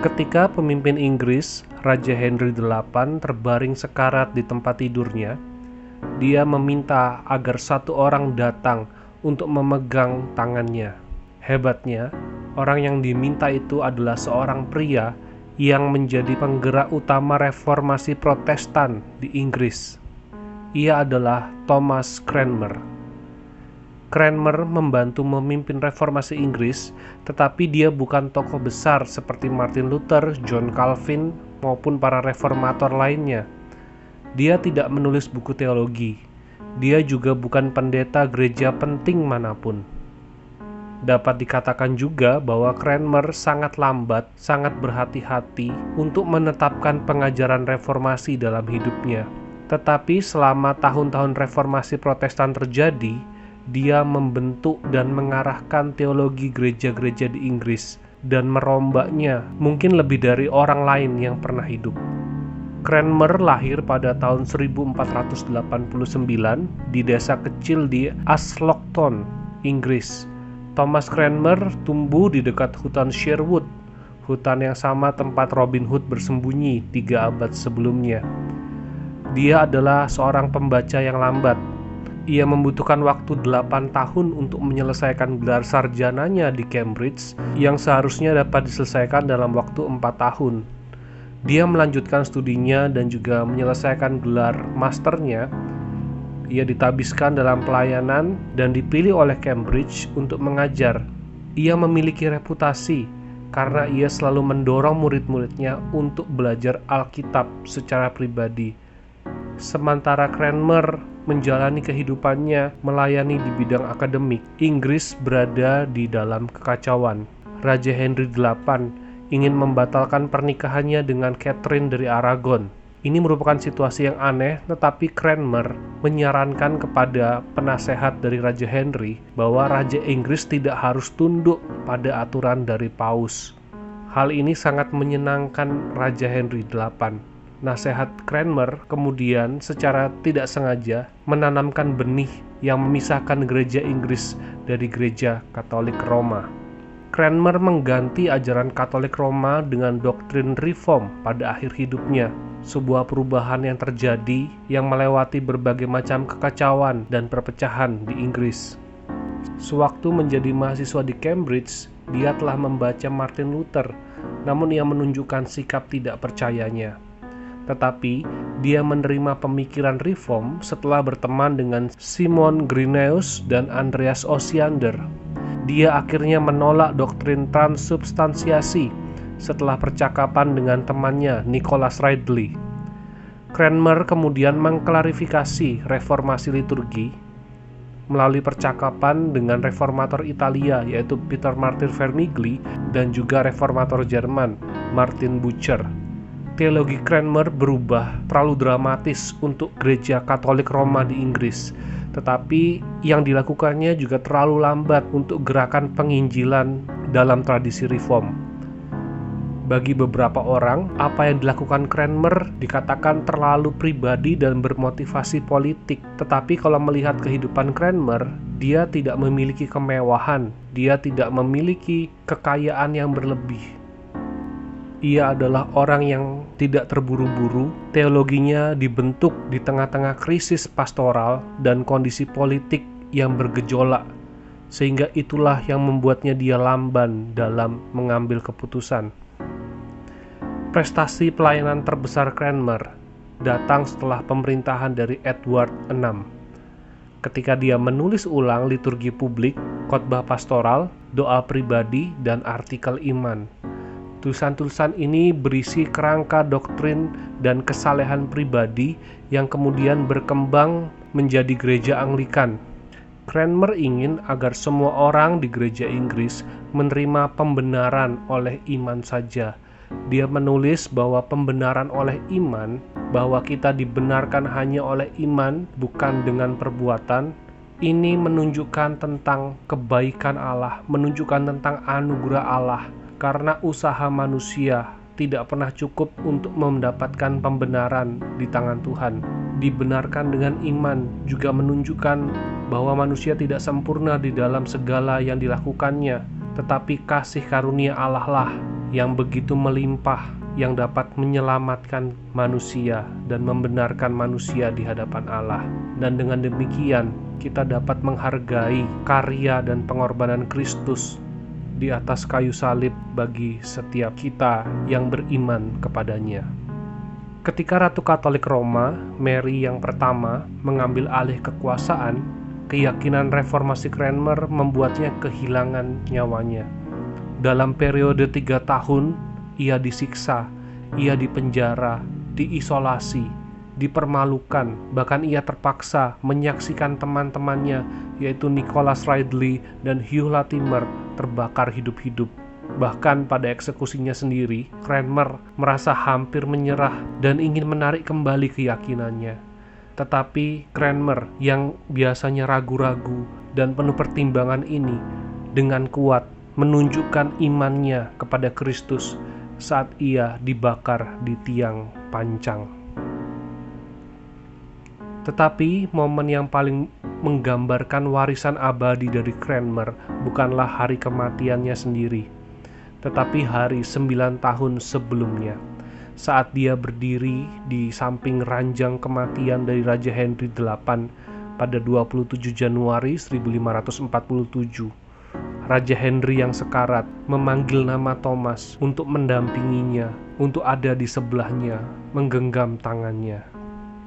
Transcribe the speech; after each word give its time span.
Ketika 0.00 0.48
pemimpin 0.48 0.96
Inggris, 0.96 1.60
Raja 1.84 2.16
Henry 2.16 2.56
VIII 2.56 3.20
terbaring 3.20 3.76
sekarat 3.76 4.32
di 4.32 4.40
tempat 4.40 4.80
tidurnya, 4.80 5.36
dia 6.16 6.40
meminta 6.48 7.20
agar 7.28 7.60
satu 7.60 7.92
orang 7.92 8.32
datang 8.32 8.88
untuk 9.20 9.52
memegang 9.52 10.24
tangannya. 10.32 10.96
Hebatnya, 11.44 12.08
orang 12.56 12.80
yang 12.80 12.96
diminta 13.04 13.52
itu 13.52 13.84
adalah 13.84 14.16
seorang 14.16 14.64
pria 14.72 15.12
yang 15.60 15.92
menjadi 15.92 16.32
penggerak 16.32 16.88
utama 16.88 17.36
reformasi 17.36 18.16
Protestan 18.16 19.04
di 19.20 19.28
Inggris. 19.36 20.00
Ia 20.72 21.04
adalah 21.04 21.52
Thomas 21.68 22.24
Cranmer. 22.24 22.89
Cranmer 24.10 24.66
membantu 24.66 25.22
memimpin 25.22 25.78
reformasi 25.78 26.34
Inggris, 26.34 26.90
tetapi 27.30 27.70
dia 27.70 27.94
bukan 27.94 28.26
tokoh 28.34 28.58
besar 28.58 29.06
seperti 29.06 29.46
Martin 29.46 29.86
Luther, 29.86 30.34
John 30.42 30.74
Calvin, 30.74 31.30
maupun 31.62 31.94
para 32.02 32.18
reformator 32.18 32.90
lainnya. 32.90 33.46
Dia 34.34 34.58
tidak 34.58 34.90
menulis 34.90 35.30
buku 35.30 35.54
teologi. 35.54 36.18
Dia 36.82 37.06
juga 37.06 37.38
bukan 37.38 37.70
pendeta 37.70 38.26
gereja 38.26 38.74
penting 38.74 39.22
mana 39.22 39.54
pun. 39.54 39.86
Dapat 41.06 41.40
dikatakan 41.46 41.96
juga 41.96 42.42
bahwa 42.42 42.74
Cranmer 42.76 43.30
sangat 43.30 43.78
lambat, 43.80 44.26
sangat 44.36 44.74
berhati-hati 44.84 45.72
untuk 45.96 46.26
menetapkan 46.26 47.00
pengajaran 47.06 47.64
reformasi 47.64 48.36
dalam 48.36 48.66
hidupnya. 48.66 49.24
Tetapi 49.72 50.18
selama 50.18 50.74
tahun-tahun 50.76 51.38
reformasi 51.38 51.96
Protestan 51.96 52.52
terjadi, 52.52 53.16
dia 53.68 54.00
membentuk 54.00 54.80
dan 54.88 55.12
mengarahkan 55.12 55.92
teologi 56.00 56.48
gereja-gereja 56.48 57.28
di 57.28 57.44
Inggris 57.44 58.00
dan 58.24 58.48
merombaknya 58.48 59.44
mungkin 59.60 59.96
lebih 59.96 60.20
dari 60.20 60.48
orang 60.48 60.84
lain 60.84 61.12
yang 61.20 61.36
pernah 61.40 61.64
hidup. 61.64 61.92
Cranmer 62.80 63.36
lahir 63.36 63.84
pada 63.84 64.16
tahun 64.16 64.48
1489 64.48 65.52
di 66.96 67.00
desa 67.04 67.36
kecil 67.36 67.84
di 67.84 68.08
Aslockton, 68.24 69.28
Inggris. 69.68 70.24
Thomas 70.72 71.12
Cranmer 71.12 71.60
tumbuh 71.84 72.32
di 72.32 72.40
dekat 72.40 72.72
hutan 72.80 73.12
Sherwood, 73.12 73.68
hutan 74.24 74.64
yang 74.64 74.72
sama 74.72 75.12
tempat 75.12 75.52
Robin 75.52 75.84
Hood 75.84 76.08
bersembunyi 76.08 76.80
tiga 76.88 77.28
abad 77.28 77.52
sebelumnya. 77.52 78.24
Dia 79.36 79.68
adalah 79.68 80.08
seorang 80.08 80.48
pembaca 80.48 80.98
yang 80.98 81.20
lambat, 81.20 81.60
ia 82.28 82.44
membutuhkan 82.44 83.00
waktu 83.00 83.40
8 83.40 83.96
tahun 83.96 84.36
untuk 84.36 84.60
menyelesaikan 84.60 85.40
gelar 85.40 85.64
sarjananya 85.64 86.52
di 86.52 86.66
Cambridge 86.68 87.32
yang 87.56 87.80
seharusnya 87.80 88.36
dapat 88.36 88.68
diselesaikan 88.68 89.24
dalam 89.24 89.56
waktu 89.56 89.80
4 89.80 90.00
tahun. 90.20 90.66
Dia 91.48 91.64
melanjutkan 91.64 92.20
studinya 92.28 92.84
dan 92.92 93.08
juga 93.08 93.48
menyelesaikan 93.48 94.20
gelar 94.20 94.52
masternya. 94.76 95.48
Ia 96.52 96.68
ditabiskan 96.68 97.40
dalam 97.40 97.64
pelayanan 97.64 98.36
dan 98.58 98.76
dipilih 98.76 99.16
oleh 99.16 99.38
Cambridge 99.40 100.10
untuk 100.18 100.36
mengajar. 100.42 101.00
Ia 101.56 101.72
memiliki 101.78 102.28
reputasi 102.28 103.08
karena 103.50 103.88
ia 103.88 104.06
selalu 104.06 104.44
mendorong 104.52 105.00
murid-muridnya 105.00 105.80
untuk 105.96 106.28
belajar 106.28 106.78
Alkitab 106.92 107.48
secara 107.64 108.12
pribadi. 108.12 108.89
Sementara 109.60 110.24
Cranmer 110.32 110.96
menjalani 111.28 111.84
kehidupannya 111.84 112.80
melayani 112.80 113.36
di 113.36 113.50
bidang 113.60 113.84
akademik, 113.92 114.40
Inggris 114.56 115.12
berada 115.20 115.84
di 115.84 116.08
dalam 116.08 116.48
kekacauan. 116.48 117.28
Raja 117.60 117.92
Henry 117.92 118.24
VIII 118.24 118.88
ingin 119.28 119.52
membatalkan 119.52 120.32
pernikahannya 120.32 121.04
dengan 121.04 121.36
Catherine 121.36 121.92
dari 121.92 122.08
Aragon. 122.08 122.72
Ini 123.04 123.20
merupakan 123.20 123.60
situasi 123.60 124.08
yang 124.08 124.16
aneh, 124.16 124.64
tetapi 124.64 125.12
Cranmer 125.12 125.76
menyarankan 126.00 126.80
kepada 126.80 127.44
penasehat 127.52 128.24
dari 128.24 128.40
Raja 128.40 128.64
Henry 128.64 129.20
bahwa 129.36 129.68
Raja 129.68 130.00
Inggris 130.00 130.48
tidak 130.48 130.80
harus 130.80 131.12
tunduk 131.20 131.60
pada 131.84 132.24
aturan 132.24 132.64
dari 132.64 132.88
Paus. 132.88 133.52
Hal 134.08 134.32
ini 134.32 134.56
sangat 134.56 134.88
menyenangkan 134.96 135.92
Raja 135.92 136.32
Henry 136.32 136.64
VIII 136.64 137.29
Nasihat 137.60 138.08
Cranmer 138.24 138.80
kemudian 138.88 139.60
secara 139.60 140.08
tidak 140.24 140.48
sengaja 140.48 141.12
menanamkan 141.28 141.92
benih 141.92 142.32
yang 142.64 142.80
memisahkan 142.80 143.44
gereja 143.44 143.84
Inggris 143.84 144.32
dari 144.64 144.88
gereja 144.88 145.44
Katolik 145.52 146.00
Roma. 146.08 146.48
Cranmer 147.12 147.60
mengganti 147.60 148.32
ajaran 148.32 148.72
Katolik 148.72 149.12
Roma 149.20 149.60
dengan 149.60 150.00
doktrin 150.00 150.56
reform 150.64 151.12
pada 151.20 151.52
akhir 151.52 151.76
hidupnya, 151.76 152.32
sebuah 152.64 153.04
perubahan 153.04 153.68
yang 153.68 153.76
terjadi 153.76 154.48
yang 154.72 154.88
melewati 154.88 155.36
berbagai 155.36 155.84
macam 155.84 156.24
kekacauan 156.24 157.04
dan 157.12 157.28
perpecahan 157.28 158.08
di 158.08 158.16
Inggris. 158.16 158.80
Sewaktu 159.60 160.08
menjadi 160.08 160.48
mahasiswa 160.48 161.04
di 161.04 161.12
Cambridge, 161.12 161.92
dia 162.08 162.32
telah 162.40 162.56
membaca 162.56 163.12
Martin 163.12 163.52
Luther, 163.52 163.92
namun 164.48 164.72
ia 164.72 164.80
menunjukkan 164.80 165.44
sikap 165.44 165.92
tidak 165.92 166.24
percayanya 166.24 167.09
tetapi 167.70 168.26
dia 168.60 168.82
menerima 168.82 169.38
pemikiran 169.38 170.02
reform 170.02 170.58
setelah 170.60 171.00
berteman 171.00 171.56
dengan 171.56 171.88
Simon 171.96 172.66
Grineus 172.66 173.40
dan 173.46 173.70
Andreas 173.70 174.26
Osiander. 174.26 174.98
Dia 175.64 176.02
akhirnya 176.02 176.42
menolak 176.42 176.98
doktrin 176.98 177.46
transubstansiasi 177.54 178.90
setelah 179.40 179.78
percakapan 179.80 180.52
dengan 180.52 180.84
temannya 180.84 181.46
Nicholas 181.48 182.02
Ridley. 182.02 182.52
Cranmer 183.56 184.04
kemudian 184.04 184.60
mengklarifikasi 184.60 185.88
reformasi 185.88 186.54
liturgi 186.54 187.10
melalui 188.10 188.42
percakapan 188.42 189.30
dengan 189.30 189.62
reformator 189.62 190.26
Italia 190.26 190.82
yaitu 190.82 191.14
Peter 191.30 191.54
Martin 191.54 191.88
Vermigli 191.88 192.58
dan 192.90 193.14
juga 193.14 193.46
reformator 193.46 194.02
Jerman 194.02 194.58
Martin 194.90 195.38
Bucer 195.38 195.99
teologi 196.54 196.98
Cranmer 197.06 197.46
berubah 197.50 198.22
terlalu 198.26 198.54
dramatis 198.58 199.34
untuk 199.44 199.70
gereja 199.78 200.22
Katolik 200.24 200.70
Roma 200.70 201.06
di 201.06 201.14
Inggris, 201.18 201.74
tetapi 202.16 202.82
yang 203.06 203.22
dilakukannya 203.22 203.94
juga 203.94 204.18
terlalu 204.22 204.62
lambat 204.66 205.06
untuk 205.14 205.46
gerakan 205.46 205.90
penginjilan 205.94 206.82
dalam 207.14 207.46
tradisi 207.46 207.86
reform. 207.86 208.34
Bagi 209.70 209.94
beberapa 209.94 210.42
orang, 210.42 210.90
apa 210.98 211.30
yang 211.30 211.38
dilakukan 211.38 211.86
Cranmer 211.86 212.50
dikatakan 212.58 213.22
terlalu 213.22 213.70
pribadi 213.78 214.34
dan 214.34 214.58
bermotivasi 214.58 215.46
politik. 215.46 216.02
Tetapi 216.18 216.58
kalau 216.58 216.82
melihat 216.82 217.14
kehidupan 217.22 217.70
Cranmer, 217.70 218.26
dia 218.58 218.90
tidak 218.90 219.14
memiliki 219.22 219.70
kemewahan, 219.70 220.50
dia 220.74 220.98
tidak 220.98 221.30
memiliki 221.30 222.10
kekayaan 222.26 222.98
yang 222.98 223.14
berlebih 223.14 223.79
ia 225.00 225.32
adalah 225.32 225.64
orang 225.72 226.04
yang 226.04 226.24
tidak 226.60 226.92
terburu-buru, 226.92 227.72
teologinya 227.96 228.76
dibentuk 228.76 229.32
di 229.48 229.56
tengah-tengah 229.56 230.12
krisis 230.20 230.68
pastoral 230.68 231.40
dan 231.64 231.88
kondisi 231.88 232.28
politik 232.28 232.84
yang 233.08 233.40
bergejolak, 233.40 234.04
sehingga 234.68 235.08
itulah 235.16 235.56
yang 235.64 235.80
membuatnya 235.80 236.36
dia 236.36 236.60
lamban 236.60 237.32
dalam 237.32 237.80
mengambil 237.96 238.44
keputusan. 238.44 239.08
Prestasi 240.70 241.32
pelayanan 241.32 241.80
terbesar 241.82 242.36
Cranmer 242.36 242.92
datang 243.40 243.88
setelah 243.88 244.20
pemerintahan 244.28 244.92
dari 244.92 245.16
Edward 245.24 245.72
VI. 245.88 246.28
Ketika 247.24 247.56
dia 247.56 247.80
menulis 247.80 248.28
ulang 248.28 248.68
liturgi 248.68 249.08
publik, 249.08 249.56
khotbah 249.88 250.24
pastoral, 250.24 250.92
doa 251.16 251.40
pribadi, 251.44 252.12
dan 252.20 252.44
artikel 252.44 253.00
iman 253.00 253.48
Tulisan-tulisan 254.20 254.92
ini 255.00 255.32
berisi 255.32 255.88
kerangka 255.88 256.44
doktrin 256.44 257.08
dan 257.40 257.64
kesalehan 257.64 258.28
pribadi 258.28 258.92
yang 259.32 259.48
kemudian 259.48 260.04
berkembang 260.04 260.92
menjadi 261.16 261.56
gereja 261.56 262.04
Anglikan. 262.04 262.60
Cranmer 263.24 263.72
ingin 263.72 264.20
agar 264.28 264.52
semua 264.52 264.92
orang 264.92 265.40
di 265.40 265.48
gereja 265.48 265.88
Inggris 265.88 266.44
menerima 266.76 267.32
pembenaran 267.32 268.20
oleh 268.28 268.60
iman 268.68 269.00
saja. 269.00 269.56
Dia 270.12 270.28
menulis 270.28 270.86
bahwa 270.92 271.24
pembenaran 271.24 271.88
oleh 271.88 272.20
iman, 272.30 272.76
bahwa 273.16 273.40
kita 273.40 273.72
dibenarkan 273.72 274.44
hanya 274.46 274.84
oleh 274.84 275.08
iman, 275.18 275.64
bukan 275.80 276.22
dengan 276.28 276.60
perbuatan, 276.60 277.32
ini 277.80 278.14
menunjukkan 278.14 279.00
tentang 279.00 279.56
kebaikan 279.66 280.36
Allah, 280.36 280.84
menunjukkan 280.86 281.48
tentang 281.48 281.82
anugerah 281.88 282.44
Allah, 282.44 282.82
karena 283.20 283.60
usaha 283.60 284.08
manusia 284.08 284.96
tidak 285.20 285.52
pernah 285.52 285.68
cukup 285.68 286.08
untuk 286.24 286.56
mendapatkan 286.56 287.44
pembenaran 287.44 288.16
di 288.40 288.48
tangan 288.48 288.80
Tuhan. 288.80 289.20
Dibenarkan 289.60 290.32
dengan 290.32 290.56
iman 290.64 291.04
juga 291.28 291.52
menunjukkan 291.52 292.18
bahwa 292.72 293.04
manusia 293.04 293.36
tidak 293.36 293.60
sempurna 293.60 294.16
di 294.16 294.32
dalam 294.32 294.64
segala 294.64 295.20
yang 295.20 295.36
dilakukannya, 295.36 296.24
tetapi 296.56 297.04
kasih 297.04 297.44
karunia 297.44 297.92
Allah 297.92 298.24
lah 298.24 298.50
yang 298.96 299.12
begitu 299.12 299.52
melimpah 299.52 300.32
yang 300.56 300.72
dapat 300.72 301.06
menyelamatkan 301.20 302.16
manusia 302.32 303.04
dan 303.28 303.44
membenarkan 303.44 304.16
manusia 304.16 304.72
di 304.72 304.80
hadapan 304.80 305.28
Allah. 305.28 305.62
Dan 306.00 306.16
dengan 306.16 306.40
demikian, 306.40 307.12
kita 307.36 307.68
dapat 307.68 308.00
menghargai 308.00 308.88
karya 309.04 309.60
dan 309.60 309.84
pengorbanan 309.84 310.48
Kristus 310.48 311.20
di 311.80 311.88
atas 311.88 312.28
kayu 312.28 312.52
salib 312.52 312.92
bagi 313.16 313.56
setiap 313.64 314.12
kita 314.20 314.68
yang 314.84 315.08
beriman 315.08 315.80
kepadanya. 315.80 316.44
Ketika 317.40 317.80
Ratu 317.80 318.04
Katolik 318.04 318.44
Roma, 318.44 318.92
Mary 319.16 319.64
yang 319.64 319.80
pertama, 319.80 320.44
mengambil 320.60 321.08
alih 321.08 321.40
kekuasaan, 321.40 322.20
keyakinan 322.68 323.32
reformasi 323.32 323.88
Cranmer 323.88 324.36
membuatnya 324.44 325.08
kehilangan 325.24 326.04
nyawanya. 326.12 326.68
Dalam 327.40 327.72
periode 327.72 328.28
tiga 328.28 328.60
tahun, 328.68 329.16
ia 329.56 329.80
disiksa, 329.80 330.44
ia 331.00 331.16
dipenjara, 331.16 332.04
diisolasi, 332.36 333.24
dipermalukan, 333.80 334.76
bahkan 334.92 335.24
ia 335.24 335.40
terpaksa 335.40 336.20
menyaksikan 336.20 337.00
teman-temannya 337.00 337.82
yaitu 338.20 338.52
Nicholas 338.52 339.08
Ridley 339.08 339.64
dan 339.80 340.04
Hugh 340.04 340.28
Latimer 340.28 340.84
terbakar 341.16 341.72
hidup-hidup. 341.72 342.28
Bahkan 342.76 343.26
pada 343.26 343.50
eksekusinya 343.50 344.14
sendiri, 344.14 344.68
Cranmer 344.84 345.40
merasa 345.56 345.90
hampir 345.96 346.44
menyerah 346.44 346.94
dan 347.18 347.40
ingin 347.42 347.66
menarik 347.66 348.06
kembali 348.06 348.52
keyakinannya. 348.52 349.40
Tetapi 349.98 350.70
Cranmer 350.70 351.26
yang 351.42 351.74
biasanya 351.90 352.46
ragu-ragu 352.46 353.26
dan 353.58 353.74
penuh 353.74 353.96
pertimbangan 353.96 354.62
ini 354.68 354.94
dengan 355.56 355.90
kuat 355.90 356.28
menunjukkan 356.54 357.42
imannya 357.42 358.14
kepada 358.20 358.52
Kristus 358.54 359.18
saat 359.60 359.90
ia 360.00 360.38
dibakar 360.40 361.20
di 361.26 361.34
tiang 361.42 361.90
pancang. 362.14 362.79
Tetapi 365.30 365.94
momen 365.94 366.26
yang 366.26 366.50
paling 366.50 366.90
menggambarkan 367.22 368.10
warisan 368.10 368.58
abadi 368.58 369.06
dari 369.06 369.30
Cranmer 369.38 369.94
bukanlah 370.26 370.66
hari 370.66 370.98
kematiannya 370.98 371.70
sendiri, 371.70 372.26
tetapi 373.06 373.46
hari 373.46 373.86
sembilan 373.86 374.42
tahun 374.42 374.82
sebelumnya, 374.82 375.54
saat 376.18 376.50
dia 376.50 376.74
berdiri 376.74 377.46
di 377.70 377.94
samping 377.94 378.42
ranjang 378.42 378.98
kematian 378.98 379.70
dari 379.70 379.86
Raja 379.86 380.10
Henry 380.10 380.50
VIII 380.50 381.06
pada 381.54 381.78
27 381.78 382.50
Januari 382.50 383.14
1547 383.14 384.10
Raja 385.70 385.94
Henry 385.94 386.42
yang 386.42 386.50
sekarat 386.50 387.06
memanggil 387.30 387.86
nama 387.86 388.18
Thomas 388.18 388.74
untuk 388.82 389.06
mendampinginya, 389.06 390.10
untuk 390.42 390.66
ada 390.66 390.98
di 390.98 391.06
sebelahnya, 391.06 391.78
menggenggam 392.10 392.74
tangannya. 392.82 393.49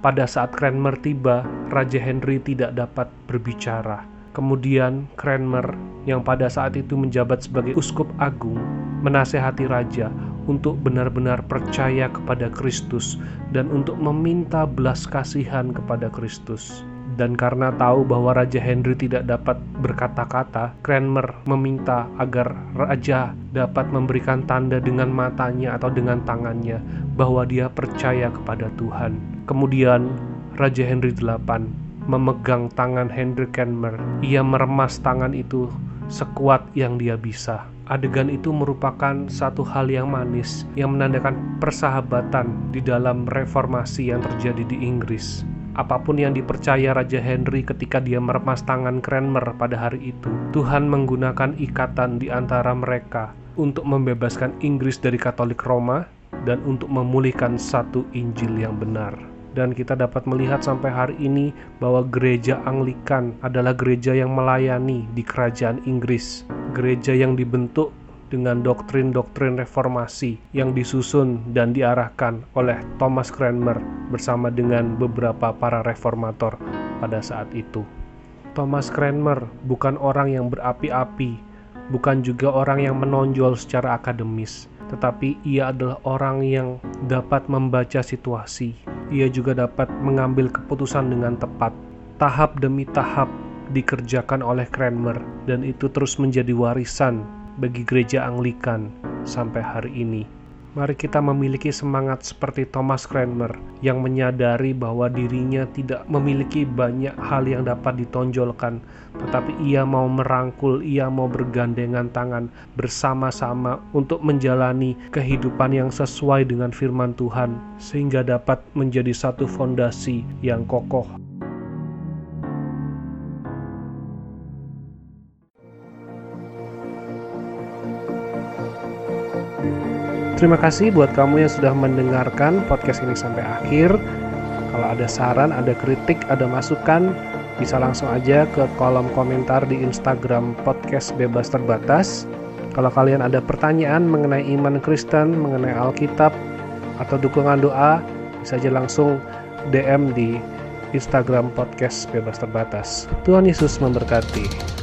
Pada 0.04 0.28
saat 0.28 0.52
Cranmer 0.52 1.00
tiba, 1.00 1.48
Raja 1.72 1.96
Henry 1.96 2.36
tidak 2.44 2.76
dapat 2.76 3.08
berbicara. 3.32 4.04
Kemudian 4.36 5.08
Cranmer 5.16 5.64
yang 6.04 6.28
pada 6.28 6.52
saat 6.52 6.76
itu 6.76 7.00
menjabat 7.00 7.48
sebagai 7.48 7.72
uskup 7.80 8.12
agung 8.20 8.60
menasehati 9.00 9.68
raja 9.68 10.12
untuk 10.48 10.80
benar-benar 10.80 11.44
percaya 11.48 12.12
kepada 12.12 12.52
Kristus 12.52 13.16
dan 13.56 13.72
untuk 13.72 13.96
meminta 13.96 14.68
belas 14.68 15.08
kasihan 15.08 15.72
kepada 15.72 16.12
Kristus 16.12 16.84
dan 17.14 17.38
karena 17.38 17.70
tahu 17.78 18.02
bahwa 18.06 18.34
Raja 18.34 18.58
Henry 18.58 18.98
tidak 18.98 19.30
dapat 19.30 19.62
berkata-kata, 19.86 20.74
Cranmer 20.82 21.46
meminta 21.46 22.10
agar 22.18 22.58
raja 22.74 23.38
dapat 23.54 23.86
memberikan 23.94 24.42
tanda 24.50 24.82
dengan 24.82 25.14
matanya 25.14 25.78
atau 25.78 25.94
dengan 25.94 26.26
tangannya 26.26 26.82
bahwa 27.14 27.46
dia 27.46 27.70
percaya 27.70 28.34
kepada 28.34 28.74
Tuhan. 28.82 29.33
Kemudian 29.50 30.08
Raja 30.56 30.86
Henry 30.86 31.12
VIII 31.12 31.68
memegang 32.08 32.68
tangan 32.76 33.08
Henry 33.08 33.48
Cranmer. 33.52 33.96
Ia 34.24 34.44
meremas 34.44 35.00
tangan 35.00 35.32
itu 35.32 35.72
sekuat 36.12 36.68
yang 36.76 37.00
dia 37.00 37.16
bisa. 37.16 37.64
Adegan 37.92 38.32
itu 38.32 38.56
merupakan 38.56 39.28
satu 39.28 39.64
hal 39.68 39.92
yang 39.92 40.12
manis 40.12 40.64
yang 40.80 40.96
menandakan 40.96 41.60
persahabatan 41.60 42.72
di 42.72 42.80
dalam 42.80 43.28
reformasi 43.28 44.12
yang 44.12 44.24
terjadi 44.24 44.64
di 44.64 44.88
Inggris 44.88 45.44
apa 45.74 45.98
pun 45.98 46.22
yang 46.22 46.38
dipercaya 46.38 46.94
Raja 46.94 47.18
Henry 47.18 47.66
ketika 47.66 47.98
dia 47.98 48.22
meremas 48.22 48.62
tangan 48.62 49.02
Cranmer 49.02 49.58
pada 49.58 49.74
hari 49.74 50.14
itu, 50.14 50.30
Tuhan 50.54 50.86
menggunakan 50.86 51.58
ikatan 51.58 52.22
di 52.22 52.30
antara 52.30 52.78
mereka 52.78 53.34
untuk 53.58 53.82
membebaskan 53.82 54.54
Inggris 54.62 55.02
dari 55.02 55.18
Katolik 55.18 55.66
Roma 55.66 56.06
dan 56.46 56.62
untuk 56.66 56.94
memulihkan 56.94 57.58
satu 57.58 58.06
Injil 58.14 58.54
yang 58.62 58.78
benar. 58.78 59.33
Dan 59.54 59.74
kita 59.78 59.94
dapat 59.94 60.26
melihat 60.26 60.66
sampai 60.66 60.90
hari 60.90 61.16
ini 61.22 61.54
bahwa 61.78 62.02
gereja 62.10 62.58
Anglikan 62.66 63.38
adalah 63.46 63.78
gereja 63.78 64.18
yang 64.18 64.34
melayani 64.34 65.06
di 65.14 65.22
kerajaan 65.22 65.82
Inggris. 65.86 66.42
Gereja 66.74 67.14
yang 67.14 67.38
dibentuk 67.38 67.94
dengan 68.34 68.66
doktrin-doktrin 68.66 69.62
reformasi 69.62 70.42
yang 70.58 70.74
disusun 70.74 71.54
dan 71.54 71.70
diarahkan 71.70 72.42
oleh 72.58 72.82
Thomas 72.98 73.30
Cranmer 73.30 73.78
bersama 74.10 74.50
dengan 74.50 74.98
beberapa 74.98 75.54
para 75.54 75.86
reformator 75.86 76.58
pada 76.98 77.22
saat 77.22 77.46
itu. 77.54 77.86
Thomas 78.58 78.90
Cranmer 78.90 79.46
bukan 79.70 80.02
orang 80.02 80.34
yang 80.34 80.50
berapi-api, 80.50 81.38
bukan 81.94 82.26
juga 82.26 82.50
orang 82.50 82.82
yang 82.82 82.98
menonjol 82.98 83.54
secara 83.54 84.02
akademis, 84.02 84.66
tetapi 84.90 85.38
ia 85.46 85.70
adalah 85.70 86.02
orang 86.02 86.42
yang 86.42 86.82
dapat 87.06 87.46
membaca 87.46 88.02
situasi. 88.02 88.93
Ia 89.12 89.28
juga 89.28 89.58
dapat 89.58 89.92
mengambil 90.00 90.48
keputusan 90.48 91.12
dengan 91.12 91.36
tepat, 91.36 91.76
tahap 92.22 92.60
demi 92.62 92.88
tahap 92.88 93.28
dikerjakan 93.74 94.46
oleh 94.46 94.70
Cranmer 94.70 95.18
dan 95.50 95.66
itu 95.66 95.90
terus 95.90 96.16
menjadi 96.22 96.54
warisan 96.54 97.26
bagi 97.58 97.84
gereja 97.84 98.24
Anglikan 98.24 98.94
sampai 99.26 99.60
hari 99.64 99.92
ini. 99.96 100.43
Mari 100.74 100.98
kita 100.98 101.22
memiliki 101.22 101.70
semangat 101.70 102.26
seperti 102.26 102.66
Thomas 102.66 103.06
Cranmer 103.06 103.54
yang 103.86 104.02
menyadari 104.02 104.74
bahwa 104.74 105.06
dirinya 105.06 105.70
tidak 105.70 106.02
memiliki 106.10 106.66
banyak 106.66 107.14
hal 107.22 107.46
yang 107.46 107.70
dapat 107.70 108.02
ditonjolkan, 108.02 108.82
tetapi 109.22 109.54
ia 109.62 109.86
mau 109.86 110.10
merangkul, 110.10 110.82
ia 110.82 111.14
mau 111.14 111.30
bergandengan 111.30 112.10
tangan 112.10 112.50
bersama-sama 112.74 113.86
untuk 113.94 114.26
menjalani 114.26 114.98
kehidupan 115.14 115.78
yang 115.78 115.94
sesuai 115.94 116.50
dengan 116.50 116.74
firman 116.74 117.14
Tuhan, 117.22 117.54
sehingga 117.78 118.26
dapat 118.26 118.58
menjadi 118.74 119.14
satu 119.14 119.46
fondasi 119.46 120.26
yang 120.42 120.66
kokoh. 120.66 121.06
Terima 130.44 130.60
kasih 130.60 130.92
buat 130.92 131.08
kamu 131.16 131.48
yang 131.48 131.54
sudah 131.56 131.72
mendengarkan 131.72 132.68
podcast 132.68 133.00
ini 133.00 133.16
sampai 133.16 133.48
akhir. 133.48 133.96
Kalau 134.76 134.88
ada 134.92 135.08
saran, 135.08 135.56
ada 135.56 135.72
kritik, 135.72 136.20
ada 136.28 136.44
masukan, 136.44 137.16
bisa 137.64 137.80
langsung 137.80 138.12
aja 138.12 138.44
ke 138.52 138.68
kolom 138.76 139.08
komentar 139.16 139.64
di 139.64 139.80
Instagram 139.80 140.52
podcast 140.68 141.16
bebas 141.16 141.48
terbatas. 141.48 142.28
Kalau 142.76 142.92
kalian 142.92 143.24
ada 143.24 143.40
pertanyaan 143.40 144.04
mengenai 144.04 144.44
iman 144.60 144.84
Kristen, 144.84 145.32
mengenai 145.32 145.80
Alkitab, 145.80 146.36
atau 147.00 147.16
dukungan 147.16 147.64
doa, 147.64 148.04
bisa 148.44 148.60
aja 148.60 148.68
langsung 148.68 149.24
DM 149.72 150.12
di 150.12 150.44
Instagram 150.92 151.56
podcast 151.56 152.12
bebas 152.12 152.44
terbatas. 152.44 153.08
Tuhan 153.24 153.48
Yesus 153.48 153.80
memberkati. 153.80 154.83